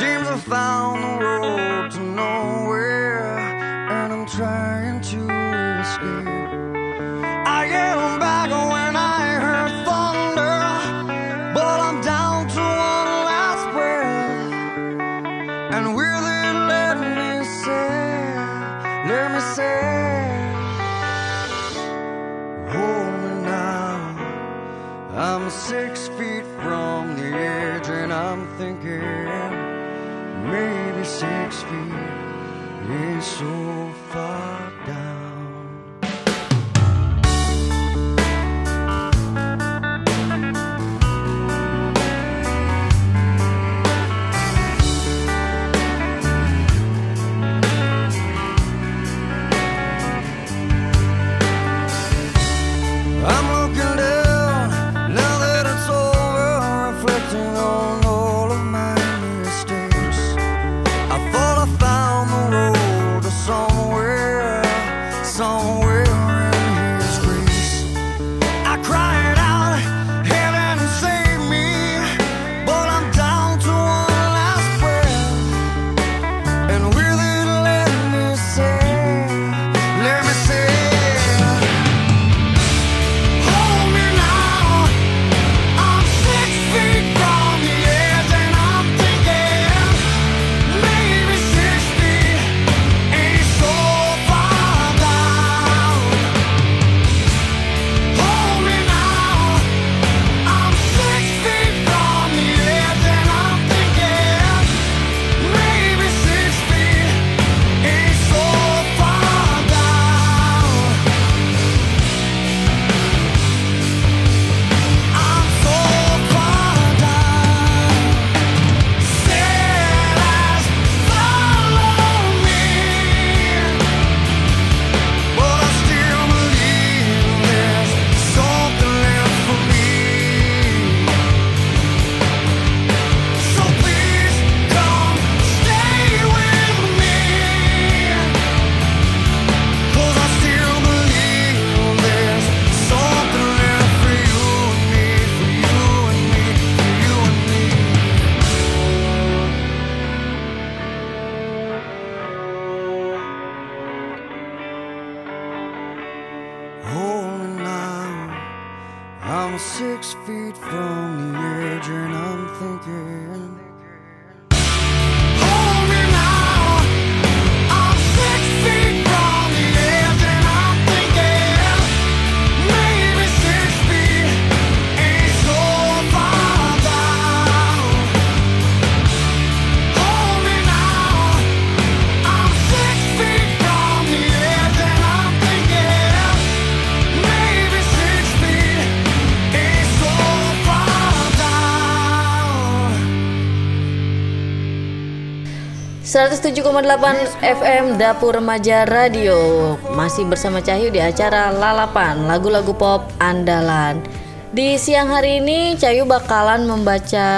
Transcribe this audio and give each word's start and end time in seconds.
seems 0.00 0.26
I 0.28 0.38
found 0.38 1.04
the 1.04 1.12
road 1.26 1.90
to 1.90 2.00
nowhere, 2.00 3.38
and 3.94 4.10
I'm 4.14 4.24
trying 4.24 4.98
to 5.12 5.20
escape. 5.82 6.26
I 7.60 7.66
am 7.66 8.18
back 8.18 8.48
when 8.72 8.96
I 8.96 9.24
heard 9.44 9.72
thunder, 9.88 10.58
but 11.52 11.78
I'm 11.86 12.00
down 12.00 12.48
to 12.48 12.60
one 12.60 13.10
last 13.30 13.64
breath. 13.74 14.52
And 15.76 15.94
will 15.94 16.24
it 16.40 16.56
let 16.74 16.96
me 17.18 17.44
say, 17.62 17.92
let 19.10 19.26
me 19.34 19.40
say, 19.58 19.82
hold 22.72 23.12
me 23.22 23.32
now. 23.44 23.92
I'm 25.14 25.50
six 25.50 26.08
feet 26.16 26.46
from 26.62 27.16
the 27.16 27.30
edge, 27.36 27.88
and 27.90 28.10
I'm 28.10 28.46
thinking 28.56 29.49
maybe 30.50 31.04
six 31.04 31.62
feet 31.62 32.90
is 32.90 33.24
so 33.24 33.92
far 34.10 34.69
107,8 196.10 197.38
FM 197.38 197.94
Dapur 197.94 198.34
Remaja 198.34 198.82
Radio. 198.82 199.78
Masih 199.94 200.26
bersama 200.26 200.58
Cahyu 200.58 200.90
di 200.90 200.98
acara 200.98 201.54
Lalapan 201.54 202.26
Lagu-lagu 202.26 202.74
pop 202.74 203.06
andalan. 203.22 204.02
Di 204.50 204.74
siang 204.74 205.06
hari 205.06 205.38
ini 205.38 205.78
Cahyu 205.78 206.10
bakalan 206.10 206.66
membaca 206.66 207.30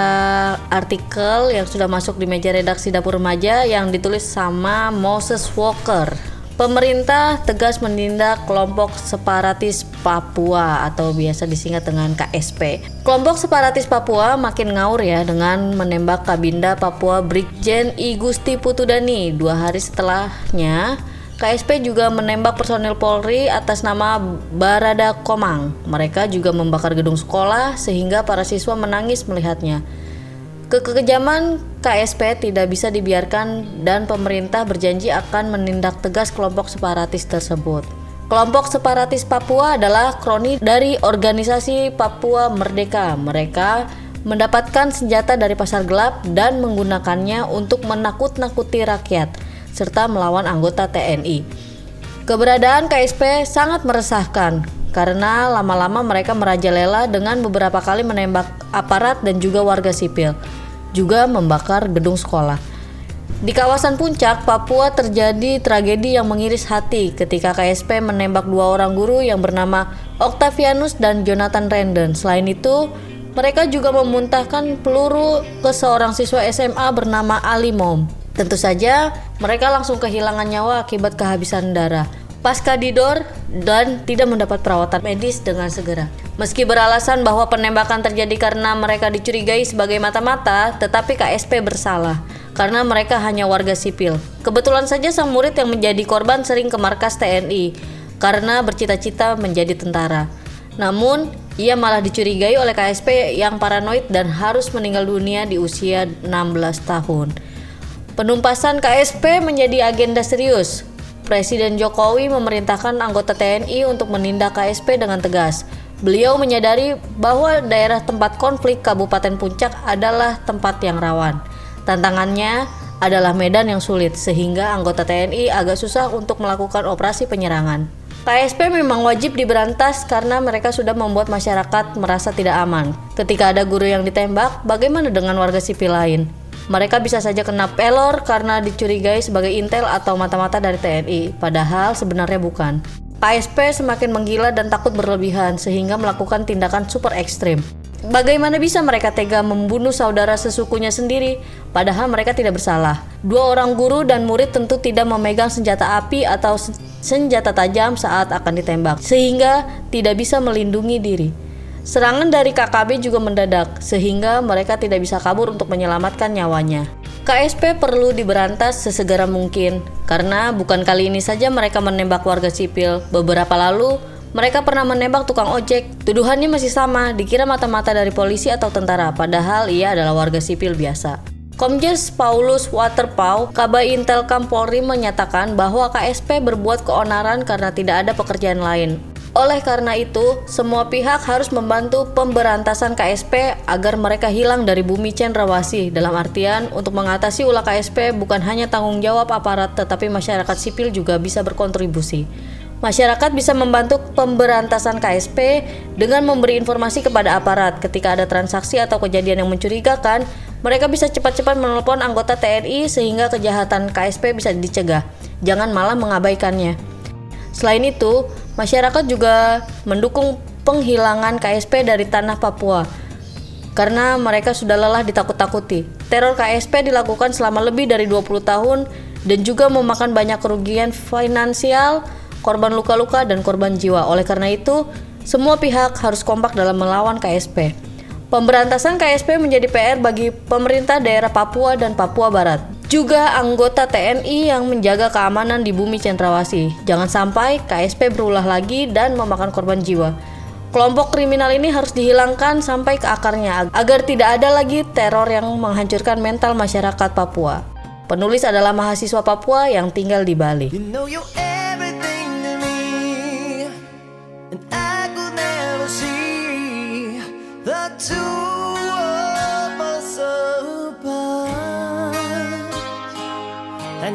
artikel 0.73 1.53
yang 1.53 1.69
sudah 1.69 1.85
masuk 1.85 2.17
di 2.17 2.25
meja 2.25 2.49
redaksi 2.49 2.89
Dapur 2.89 3.21
Remaja 3.21 3.61
Yang 3.61 4.01
ditulis 4.01 4.25
sama 4.25 4.89
Moses 4.89 5.45
Walker 5.53 6.32
Pemerintah 6.63 7.43
tegas 7.43 7.83
menindak 7.83 8.47
kelompok 8.47 8.95
separatis 8.95 9.83
Papua 9.99 10.87
atau 10.87 11.11
biasa 11.11 11.43
disingkat 11.43 11.83
dengan 11.83 12.15
KSP. 12.15 12.79
Kelompok 13.03 13.35
separatis 13.35 13.83
Papua 13.83 14.39
makin 14.39 14.71
ngaur 14.71 15.03
ya 15.03 15.27
dengan 15.27 15.75
menembak 15.75 16.23
Kabinda 16.23 16.79
Papua 16.79 17.19
Brigjen 17.19 17.91
I 17.99 18.15
Gusti 18.15 18.55
Putudani. 18.55 19.35
Dua 19.35 19.59
hari 19.59 19.83
setelahnya, 19.83 21.03
KSP 21.35 21.83
juga 21.83 22.07
menembak 22.07 22.55
personil 22.55 22.95
Polri 22.95 23.51
atas 23.51 23.83
nama 23.83 24.15
Barada 24.55 25.19
Komang. 25.19 25.75
Mereka 25.83 26.31
juga 26.31 26.55
membakar 26.55 26.95
gedung 26.95 27.19
sekolah 27.19 27.75
sehingga 27.75 28.23
para 28.23 28.47
siswa 28.47 28.79
menangis 28.79 29.27
melihatnya. 29.27 29.83
Kekejaman 30.73 31.61
KSP 31.85 32.49
tidak 32.49 32.73
bisa 32.73 32.89
dibiarkan 32.89 33.85
dan 33.85 34.09
pemerintah 34.09 34.65
berjanji 34.65 35.13
akan 35.13 35.53
menindak 35.53 36.01
tegas 36.01 36.33
kelompok 36.33 36.65
separatis 36.65 37.29
tersebut. 37.29 37.85
Kelompok 38.25 38.65
separatis 38.65 39.21
Papua 39.21 39.77
adalah 39.77 40.17
kroni 40.17 40.57
dari 40.57 40.97
organisasi 40.97 41.93
Papua 41.93 42.49
Merdeka. 42.49 43.13
Mereka 43.13 43.85
mendapatkan 44.25 44.89
senjata 44.89 45.37
dari 45.37 45.53
pasar 45.53 45.85
gelap 45.85 46.25
dan 46.33 46.57
menggunakannya 46.57 47.45
untuk 47.45 47.85
menakut-nakuti 47.85 48.81
rakyat 48.81 49.29
serta 49.77 50.09
melawan 50.09 50.49
anggota 50.49 50.89
TNI. 50.89 51.45
Keberadaan 52.25 52.89
KSP 52.89 53.45
sangat 53.45 53.85
meresahkan 53.85 54.65
karena 54.89 55.53
lama-lama 55.53 56.01
mereka 56.01 56.33
merajalela 56.33 57.05
dengan 57.05 57.45
beberapa 57.45 57.77
kali 57.77 58.01
menembak 58.01 58.49
aparat 58.73 59.21
dan 59.21 59.37
juga 59.37 59.61
warga 59.61 59.93
sipil, 59.93 60.33
juga 60.93 61.25
membakar 61.25 61.89
gedung 61.89 62.15
sekolah. 62.15 62.57
Di 63.43 63.51
kawasan 63.51 63.99
puncak, 63.99 64.47
Papua 64.47 64.95
terjadi 64.95 65.59
tragedi 65.59 66.15
yang 66.15 66.31
mengiris 66.31 66.63
hati 66.71 67.11
ketika 67.11 67.51
KSP 67.51 67.99
menembak 67.99 68.47
dua 68.47 68.71
orang 68.79 68.95
guru 68.95 69.19
yang 69.19 69.43
bernama 69.43 69.91
Octavianus 70.23 70.95
dan 70.95 71.27
Jonathan 71.27 71.67
Randon. 71.67 72.15
Selain 72.15 72.47
itu, 72.47 72.87
mereka 73.35 73.67
juga 73.67 73.91
memuntahkan 73.91 74.79
peluru 74.79 75.43
ke 75.59 75.75
seorang 75.75 76.15
siswa 76.15 76.39
SMA 76.47 76.87
bernama 76.95 77.43
Ali 77.43 77.75
Mom. 77.75 78.07
Tentu 78.31 78.55
saja, 78.55 79.11
mereka 79.43 79.67
langsung 79.75 79.99
kehilangan 79.99 80.47
nyawa 80.47 80.87
akibat 80.87 81.19
kehabisan 81.19 81.75
darah. 81.75 82.07
pasca 82.43 82.75
didor 82.75 83.23
dan 83.47 84.03
tidak 84.03 84.27
mendapat 84.27 84.59
perawatan 84.59 84.99
medis 84.99 85.39
dengan 85.39 85.71
segera. 85.71 86.11
Meski 86.33 86.65
beralasan 86.65 87.21
bahwa 87.21 87.45
penembakan 87.45 88.01
terjadi 88.01 88.49
karena 88.49 88.73
mereka 88.73 89.13
dicurigai 89.13 89.61
sebagai 89.69 90.01
mata-mata, 90.01 90.73
tetapi 90.81 91.13
KSP 91.13 91.61
bersalah 91.61 92.25
karena 92.57 92.81
mereka 92.81 93.21
hanya 93.21 93.45
warga 93.45 93.77
sipil. 93.77 94.17
Kebetulan 94.41 94.89
saja 94.89 95.09
sang 95.13 95.29
murid 95.29 95.53
yang 95.53 95.69
menjadi 95.69 96.01
korban 96.05 96.41
sering 96.41 96.73
ke 96.73 96.77
markas 96.77 97.17
TNI 97.21 97.73
karena 98.17 98.65
bercita-cita 98.65 99.37
menjadi 99.37 99.77
tentara. 99.77 100.25
Namun, 100.77 101.29
ia 101.61 101.77
malah 101.77 102.01
dicurigai 102.01 102.57
oleh 102.57 102.73
KSP 102.73 103.37
yang 103.37 103.61
paranoid 103.61 104.09
dan 104.09 104.25
harus 104.25 104.73
meninggal 104.73 105.05
dunia 105.05 105.45
di 105.45 105.61
usia 105.61 106.09
16 106.25 106.89
tahun. 106.89 107.29
Penumpasan 108.17 108.81
KSP 108.81 109.41
menjadi 109.41 109.89
agenda 109.89 110.25
serius. 110.25 110.85
Presiden 111.29 111.77
Jokowi 111.77 112.29
memerintahkan 112.29 112.97
anggota 113.01 113.37
TNI 113.37 113.85
untuk 113.85 114.09
menindak 114.09 114.57
KSP 114.57 114.97
dengan 114.97 115.21
tegas. 115.21 115.65
Beliau 116.03 116.35
menyadari 116.35 116.99
bahwa 117.15 117.63
daerah 117.63 118.03
tempat 118.03 118.35
konflik 118.35 118.83
Kabupaten 118.83 119.39
Puncak 119.39 119.71
adalah 119.87 120.35
tempat 120.43 120.83
yang 120.83 120.99
rawan. 120.99 121.39
Tantangannya 121.87 122.67
adalah 122.99 123.31
medan 123.31 123.71
yang 123.71 123.79
sulit 123.79 124.19
sehingga 124.19 124.75
anggota 124.75 125.07
TNI 125.07 125.47
agak 125.47 125.79
susah 125.79 126.11
untuk 126.11 126.43
melakukan 126.43 126.83
operasi 126.83 127.23
penyerangan. 127.31 127.87
KSP 128.27 128.71
memang 128.71 129.03
wajib 129.03 129.35
diberantas 129.35 130.03
karena 130.03 130.43
mereka 130.43 130.75
sudah 130.75 130.91
membuat 130.91 131.31
masyarakat 131.31 131.95
merasa 131.95 132.35
tidak 132.35 132.59
aman. 132.59 132.91
Ketika 133.15 133.55
ada 133.55 133.63
guru 133.63 133.87
yang 133.87 134.03
ditembak, 134.03 134.63
bagaimana 134.67 135.07
dengan 135.07 135.39
warga 135.39 135.63
sipil 135.63 135.91
lain? 135.91 136.27
Mereka 136.71 137.03
bisa 137.03 137.19
saja 137.19 137.43
kena 137.43 137.71
pelor 137.75 138.23
karena 138.27 138.59
dicurigai 138.63 139.19
sebagai 139.19 139.51
intel 139.51 139.83
atau 139.83 140.15
mata-mata 140.15 140.63
dari 140.63 140.79
TNI, 140.79 141.35
padahal 141.35 141.95
sebenarnya 141.95 142.39
bukan. 142.39 143.02
KSP 143.23 143.71
semakin 143.71 144.11
menggila 144.11 144.51
dan 144.51 144.67
takut 144.67 144.91
berlebihan 144.91 145.55
sehingga 145.55 145.95
melakukan 145.95 146.43
tindakan 146.43 146.91
super 146.91 147.15
ekstrim. 147.15 147.63
Bagaimana 148.11 148.59
bisa 148.59 148.83
mereka 148.83 149.15
tega 149.15 149.39
membunuh 149.39 149.95
saudara 149.95 150.35
sesukunya 150.35 150.91
sendiri, 150.91 151.39
padahal 151.71 152.11
mereka 152.11 152.35
tidak 152.35 152.59
bersalah? 152.59 152.99
Dua 153.23 153.55
orang 153.55 153.79
guru 153.79 154.03
dan 154.03 154.27
murid 154.27 154.51
tentu 154.51 154.75
tidak 154.75 155.07
memegang 155.07 155.47
senjata 155.47 156.03
api 156.03 156.27
atau 156.27 156.59
senjata 156.99 157.55
tajam 157.55 157.95
saat 157.95 158.27
akan 158.27 158.59
ditembak, 158.59 158.99
sehingga 158.99 159.71
tidak 159.87 160.19
bisa 160.19 160.43
melindungi 160.43 160.99
diri. 160.99 161.29
Serangan 161.87 162.27
dari 162.27 162.51
KKB 162.51 163.07
juga 163.07 163.23
mendadak, 163.23 163.79
sehingga 163.79 164.43
mereka 164.43 164.75
tidak 164.75 164.99
bisa 164.99 165.15
kabur 165.23 165.47
untuk 165.47 165.71
menyelamatkan 165.71 166.27
nyawanya. 166.35 166.91
KSP 167.23 167.79
perlu 167.79 168.11
diberantas 168.11 168.83
sesegera 168.83 169.23
mungkin, 169.23 169.79
karena 170.03 170.51
bukan 170.51 170.83
kali 170.83 171.07
ini 171.07 171.23
saja 171.23 171.47
mereka 171.47 171.79
menembak 171.79 172.19
warga 172.27 172.51
sipil. 172.51 172.99
Beberapa 173.15 173.55
lalu, 173.55 173.95
mereka 174.35 174.67
pernah 174.67 174.83
menembak 174.83 175.23
tukang 175.23 175.47
ojek. 175.47 175.87
Tuduhannya 176.03 176.51
masih 176.51 176.67
sama, 176.67 177.15
dikira 177.15 177.47
mata-mata 177.47 177.95
dari 177.95 178.11
polisi 178.11 178.51
atau 178.51 178.67
tentara, 178.75 179.15
padahal 179.15 179.71
ia 179.71 179.95
adalah 179.95 180.11
warga 180.11 180.43
sipil 180.43 180.75
biasa. 180.75 181.23
Komjes 181.55 182.11
Paulus 182.11 182.67
Waterpau, 182.67 183.55
Kabay 183.55 183.95
Intelkam 183.95 184.51
Polri 184.51 184.83
menyatakan 184.83 185.55
bahwa 185.55 185.87
KSP 185.95 186.43
berbuat 186.43 186.83
keonaran 186.83 187.47
karena 187.47 187.71
tidak 187.71 188.03
ada 188.03 188.11
pekerjaan 188.11 188.59
lain. 188.59 188.99
Oleh 189.33 189.65
karena 189.65 189.97
itu, 189.97 190.45
semua 190.45 190.93
pihak 190.93 191.25
harus 191.25 191.49
membantu 191.49 192.05
pemberantasan 192.13 192.93
KSP 192.93 193.57
agar 193.65 193.97
mereka 193.97 194.29
hilang 194.29 194.61
dari 194.61 194.85
bumi 194.85 195.09
cendrawasih. 195.09 195.89
Dalam 195.89 196.13
artian, 196.13 196.69
untuk 196.69 196.93
mengatasi 196.93 197.41
ulah 197.41 197.65
KSP 197.65 198.13
bukan 198.13 198.45
hanya 198.45 198.69
tanggung 198.69 199.01
jawab 199.01 199.33
aparat, 199.33 199.73
tetapi 199.73 200.05
masyarakat 200.13 200.53
sipil 200.53 200.93
juga 200.93 201.17
bisa 201.17 201.41
berkontribusi. 201.41 202.29
Masyarakat 202.85 203.33
bisa 203.33 203.57
membantu 203.57 203.97
pemberantasan 204.13 205.01
KSP 205.01 205.65
dengan 205.97 206.29
memberi 206.29 206.61
informasi 206.61 207.01
kepada 207.01 207.33
aparat 207.33 207.81
ketika 207.81 208.13
ada 208.13 208.29
transaksi 208.29 208.77
atau 208.77 209.01
kejadian 209.01 209.41
yang 209.41 209.49
mencurigakan. 209.49 210.29
Mereka 210.61 210.91
bisa 210.93 211.09
cepat-cepat 211.09 211.57
menelpon 211.57 212.05
anggota 212.05 212.37
TNI 212.37 212.85
sehingga 212.85 213.33
kejahatan 213.33 213.89
KSP 213.89 214.37
bisa 214.37 214.53
dicegah. 214.53 215.01
Jangan 215.41 215.73
malah 215.73 215.97
mengabaikannya. 215.97 216.77
Selain 217.55 217.85
itu, 217.87 218.27
Masyarakat 218.53 219.03
juga 219.09 219.65
mendukung 219.89 220.37
penghilangan 220.61 221.41
KSP 221.41 221.83
dari 221.83 222.05
tanah 222.05 222.37
Papua 222.37 222.85
karena 223.73 224.15
mereka 224.21 224.53
sudah 224.53 224.77
lelah 224.77 225.01
ditakut-takuti. 225.01 225.89
Teror 226.07 226.37
KSP 226.37 226.85
dilakukan 226.85 227.33
selama 227.33 227.65
lebih 227.65 227.89
dari 227.89 228.05
20 228.05 228.45
tahun 228.45 228.85
dan 229.25 229.39
juga 229.41 229.67
memakan 229.73 230.13
banyak 230.13 230.37
kerugian 230.37 230.93
finansial, 230.93 232.05
korban 232.45 232.77
luka-luka 232.77 233.25
dan 233.25 233.41
korban 233.41 233.73
jiwa. 233.73 234.05
Oleh 234.05 234.21
karena 234.21 234.53
itu, 234.53 234.85
semua 235.25 235.57
pihak 235.57 235.97
harus 235.97 236.21
kompak 236.21 236.53
dalam 236.53 236.77
melawan 236.77 237.17
KSP. 237.17 237.73
Pemberantasan 238.29 239.01
KSP 239.01 239.41
menjadi 239.41 239.65
PR 239.69 239.97
bagi 239.97 240.29
pemerintah 240.29 241.01
daerah 241.01 241.29
Papua 241.29 241.73
dan 241.73 241.97
Papua 241.97 242.29
Barat 242.33 242.72
juga 242.93 243.33
anggota 243.41 243.89
TNI 243.89 244.53
yang 244.53 244.69
menjaga 244.69 245.09
keamanan 245.09 245.65
di 245.65 245.73
bumi 245.73 245.97
Cendrawasih. 245.97 246.85
Jangan 246.85 247.09
sampai 247.09 247.57
KSP 247.65 248.13
berulah 248.13 248.45
lagi 248.45 248.85
dan 248.85 249.17
memakan 249.17 249.49
korban 249.49 249.81
jiwa. 249.81 250.13
Kelompok 250.69 251.09
kriminal 251.09 251.49
ini 251.49 251.73
harus 251.73 251.89
dihilangkan 251.97 252.61
sampai 252.61 253.01
ke 253.01 253.09
akarnya 253.09 253.73
agar 253.73 254.05
tidak 254.05 254.37
ada 254.37 254.53
lagi 254.53 254.85
teror 254.93 255.25
yang 255.25 255.49
menghancurkan 255.57 256.21
mental 256.21 256.53
masyarakat 256.53 257.17
Papua. 257.17 257.65
Penulis 258.05 258.45
adalah 258.45 258.77
mahasiswa 258.77 259.25
Papua 259.25 259.73
yang 259.73 259.89
tinggal 259.89 260.21
di 260.21 260.37
Bali. 260.37 260.69
You 260.69 260.81
know 260.93 261.09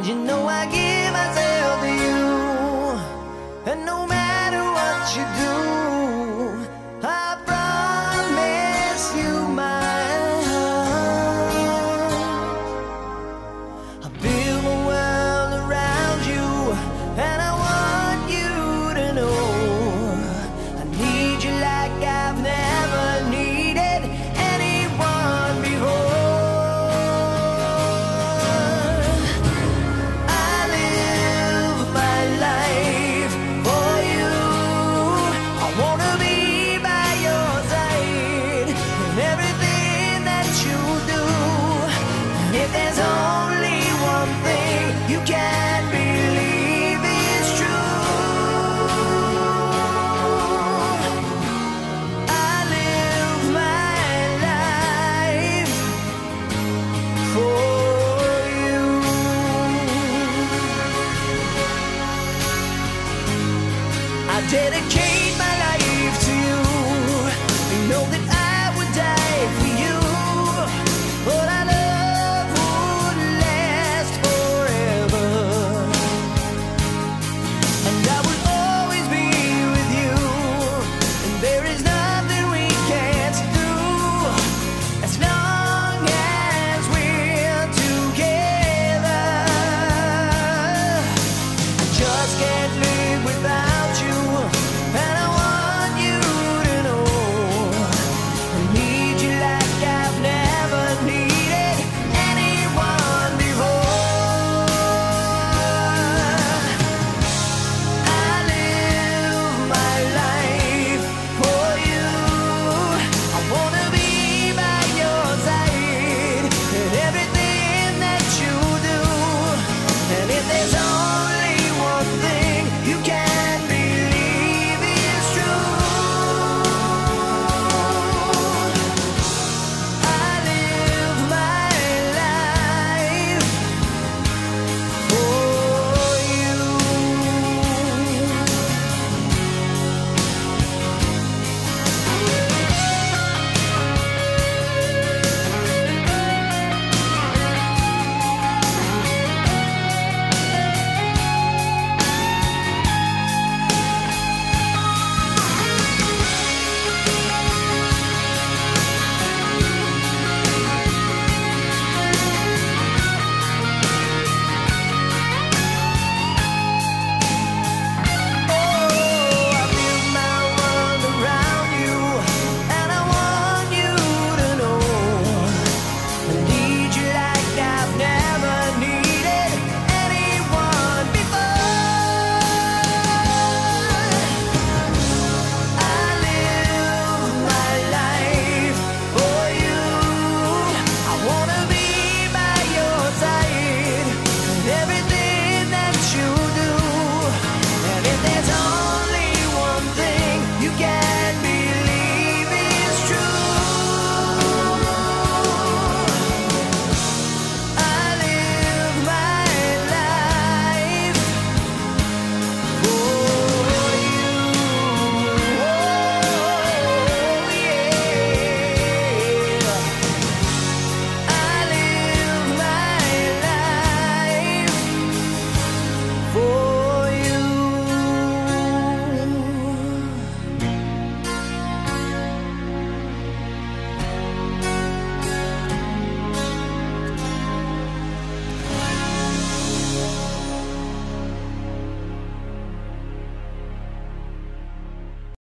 you 0.09 0.15
know 0.15 0.49
I 0.49 0.65
give 0.65 0.78